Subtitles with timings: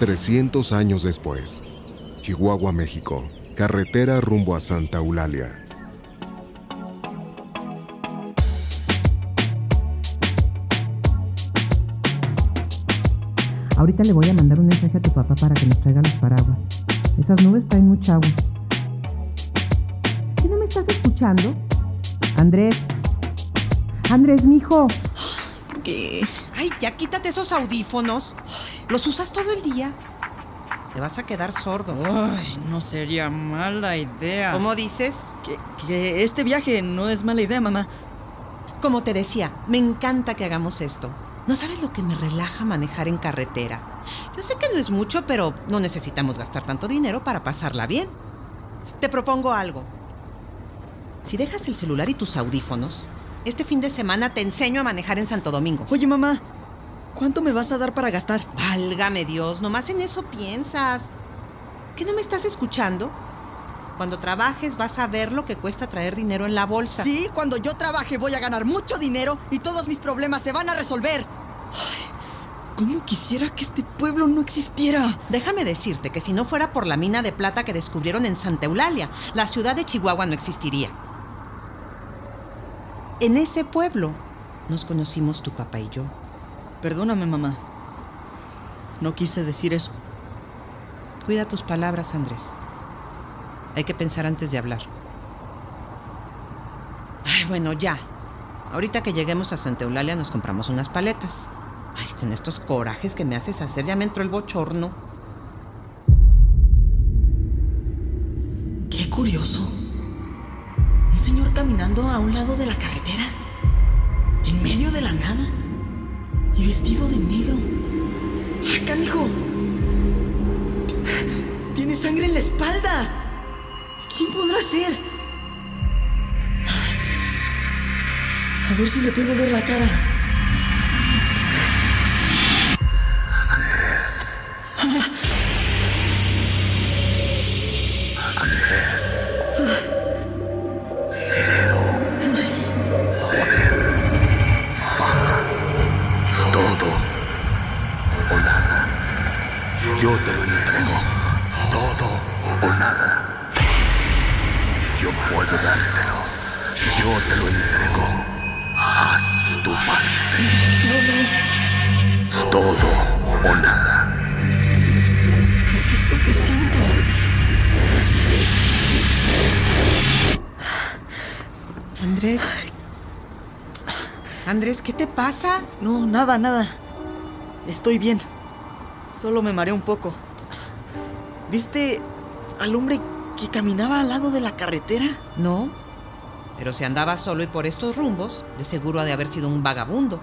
[0.00, 1.62] 300 años después,
[2.22, 5.62] Chihuahua, México, carretera rumbo a Santa Eulalia.
[13.76, 16.14] Ahorita le voy a mandar un mensaje a tu papá para que nos traiga los
[16.14, 16.56] paraguas.
[17.18, 18.30] Esas nubes traen mucha agua.
[20.36, 21.54] ¿Qué no me estás escuchando?
[22.38, 22.74] Andrés.
[24.10, 24.88] Andrés, mijo.
[25.84, 26.26] ¿Qué?
[26.56, 28.34] Ay, ya quítate esos audífonos.
[28.90, 29.94] ¿Los usas todo el día?
[30.94, 31.94] Te vas a quedar sordo.
[32.04, 34.52] Ay, no sería mala idea.
[34.52, 35.28] ¿Cómo dices?
[35.44, 37.86] Que, que este viaje no es mala idea, mamá.
[38.82, 41.10] Como te decía, me encanta que hagamos esto.
[41.46, 44.02] No sabes lo que me relaja manejar en carretera.
[44.36, 48.08] Yo sé que no es mucho, pero no necesitamos gastar tanto dinero para pasarla bien.
[49.00, 49.84] Te propongo algo.
[51.24, 53.04] Si dejas el celular y tus audífonos,
[53.44, 55.86] este fin de semana te enseño a manejar en Santo Domingo.
[55.90, 56.40] Oye, mamá,
[57.14, 58.46] ¿cuánto me vas a dar para gastar?
[58.54, 61.10] Válgame Dios, nomás en eso piensas.
[61.96, 63.10] ¿Qué no me estás escuchando?
[63.96, 67.04] Cuando trabajes vas a ver lo que cuesta traer dinero en la bolsa.
[67.04, 70.70] Sí, cuando yo trabaje voy a ganar mucho dinero y todos mis problemas se van
[70.70, 71.26] a resolver.
[71.72, 72.10] Ay,
[72.80, 75.18] ¿Cómo quisiera que este pueblo no existiera?
[75.28, 78.68] Déjame decirte que si no fuera por la mina de plata que descubrieron en Santa
[78.68, 80.88] Eulalia, la ciudad de Chihuahua no existiría.
[83.20, 84.12] En ese pueblo
[84.70, 86.04] nos conocimos tu papá y yo.
[86.82, 87.56] Perdóname, mamá.
[89.00, 89.92] No quise decir eso.
[91.26, 92.54] Cuida tus palabras, Andrés.
[93.76, 94.80] Hay que pensar antes de hablar.
[97.24, 97.98] Ay, bueno, ya.
[98.72, 101.50] Ahorita que lleguemos a Santa Eulalia nos compramos unas paletas.
[101.96, 104.92] Ay, con estos corajes que me haces hacer ya me entró el bochorno.
[108.90, 109.68] Qué curioso.
[111.12, 113.24] Un señor caminando a un lado de la carretera.
[114.46, 115.46] En medio de la nada.
[116.60, 117.56] Y vestido de negro.
[118.62, 119.26] ¡Ah, canijo!
[121.74, 123.08] Tiene sangre en la espalda.
[124.14, 124.94] ¿Quién podrá ser?
[128.68, 129.86] A ver si le puedo ver la cara.
[134.82, 135.29] Todo
[157.10, 158.06] Yo te lo entrego.
[158.76, 159.22] Haz
[159.64, 160.38] tu parte.
[162.52, 162.70] Todo
[163.42, 164.14] o nada.
[165.66, 166.78] ¿Qué es esto que siento?
[172.04, 172.42] Andrés.
[174.46, 175.62] Andrés, ¿qué te pasa?
[175.80, 176.68] No, nada, nada.
[177.66, 178.20] Estoy bien.
[179.20, 180.12] Solo me mareé un poco.
[181.50, 182.00] ¿Viste
[182.60, 183.00] al hombre
[183.36, 185.06] que caminaba al lado de la carretera?
[185.36, 185.89] No.
[186.60, 189.62] Pero si andaba solo y por estos rumbos, de seguro ha de haber sido un
[189.62, 190.20] vagabundo.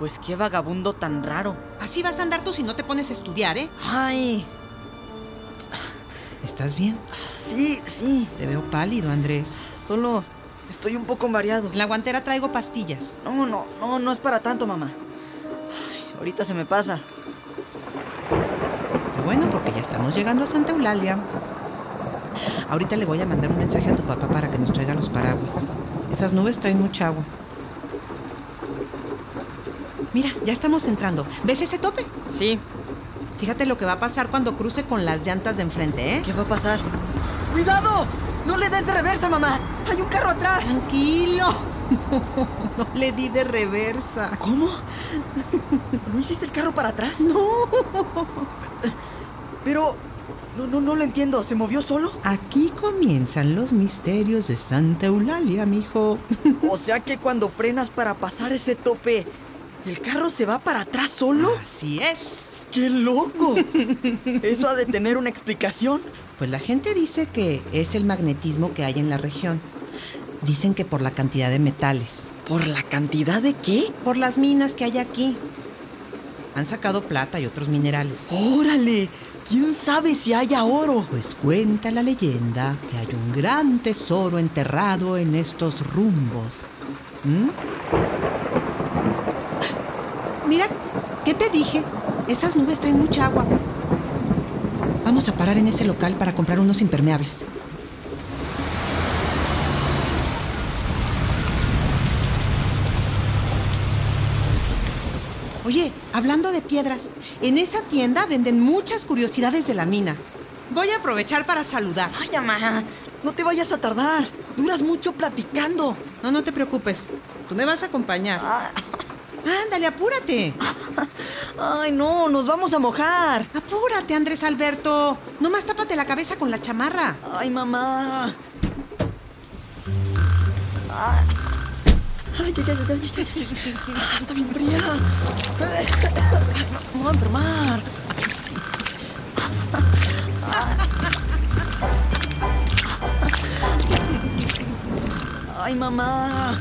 [0.00, 1.56] Pues qué vagabundo tan raro.
[1.80, 3.70] Así vas a andar tú si no te pones a estudiar, ¿eh?
[3.84, 4.44] Ay,
[6.42, 6.98] ¿Estás bien?
[7.32, 8.28] sí, sí.
[8.36, 9.58] Te veo pálido, Andrés.
[9.76, 10.24] Solo
[10.68, 11.68] estoy un poco mareado.
[11.68, 13.16] En la guantera traigo pastillas.
[13.24, 14.86] No, no, no, no es para tanto, mamá.
[14.86, 16.98] Ay, ahorita se me pasa.
[19.24, 21.16] Bueno, porque ya estamos llegando a Santa Eulalia.
[22.68, 25.08] Ahorita le voy a mandar un mensaje a tu papá para que nos traiga los
[25.08, 25.64] paraguas.
[26.10, 27.24] Esas nubes traen mucha agua.
[30.12, 31.26] Mira, ya estamos entrando.
[31.44, 32.06] ¿Ves ese tope?
[32.28, 32.60] Sí,
[33.38, 36.22] Fíjate lo que va a pasar cuando cruce con las llantas de enfrente, ¿eh?
[36.24, 36.80] ¿qué va a pasar?
[37.52, 38.06] ¡Cuidado!
[38.46, 39.58] ¡No le des de reversa, mamá!
[39.90, 40.64] ¡Hay un carro atrás!
[40.64, 41.54] Tranquilo.
[42.76, 44.36] No, le di de reversa.
[44.40, 44.66] ¿Cómo?
[46.12, 47.20] ¿No hiciste el carro para atrás?
[47.20, 47.68] No.
[49.64, 49.94] Pero...
[50.56, 51.42] No, no, no lo entiendo.
[51.42, 52.12] ¿Se movió solo?
[52.22, 56.18] Aquí comienzan los misterios de Santa Eulalia, mijo.
[56.70, 59.26] O sea que cuando frenas para pasar ese tope,
[59.86, 61.50] ¿el carro se va para atrás solo?
[61.62, 62.50] Así es.
[62.70, 63.54] ¡Qué loco!
[64.42, 66.02] ¿Eso ha de tener una explicación?
[66.38, 69.60] Pues la gente dice que es el magnetismo que hay en la región.
[70.42, 73.92] Dicen que por la cantidad de metales, ¿Por la cantidad de qué?
[74.04, 75.36] por las minas que hay aquí.
[76.54, 78.28] Han sacado plata y otros minerales.
[78.30, 79.08] ¡Órale!
[79.48, 81.06] ¿Quién sabe si haya oro?
[81.10, 86.64] Pues cuenta la leyenda que hay un gran tesoro enterrado en estos rumbos.
[87.24, 87.48] ¿Mm?
[90.48, 90.66] Mira,
[91.24, 91.82] ¿qué te dije?
[92.28, 93.44] Esas nubes traen mucha agua.
[95.04, 97.46] Vamos a parar en ese local para comprar unos impermeables.
[105.64, 110.16] Oye, hablando de piedras, en esa tienda venden muchas curiosidades de la mina.
[110.70, 112.10] Voy a aprovechar para saludar.
[112.20, 112.84] Ay, mamá,
[113.22, 114.26] no te vayas a tardar.
[114.56, 115.96] Duras mucho platicando.
[116.22, 117.08] No, no te preocupes.
[117.48, 118.40] Tú me vas a acompañar.
[118.42, 118.70] Ah,
[119.64, 120.54] Ándale, apúrate.
[121.58, 123.46] Ay, no, nos vamos a mojar.
[123.54, 125.18] Apúrate, Andrés Alberto.
[125.40, 127.16] Nomás tápate la cabeza con la chamarra.
[127.32, 128.34] Ay, mamá.
[130.90, 131.26] Ay,
[132.38, 133.46] ay, ay, ay, ay, ay,
[134.20, 134.78] Está bien fría.
[136.94, 137.82] Me voy a enfermar.
[145.56, 146.58] Ay, mamá.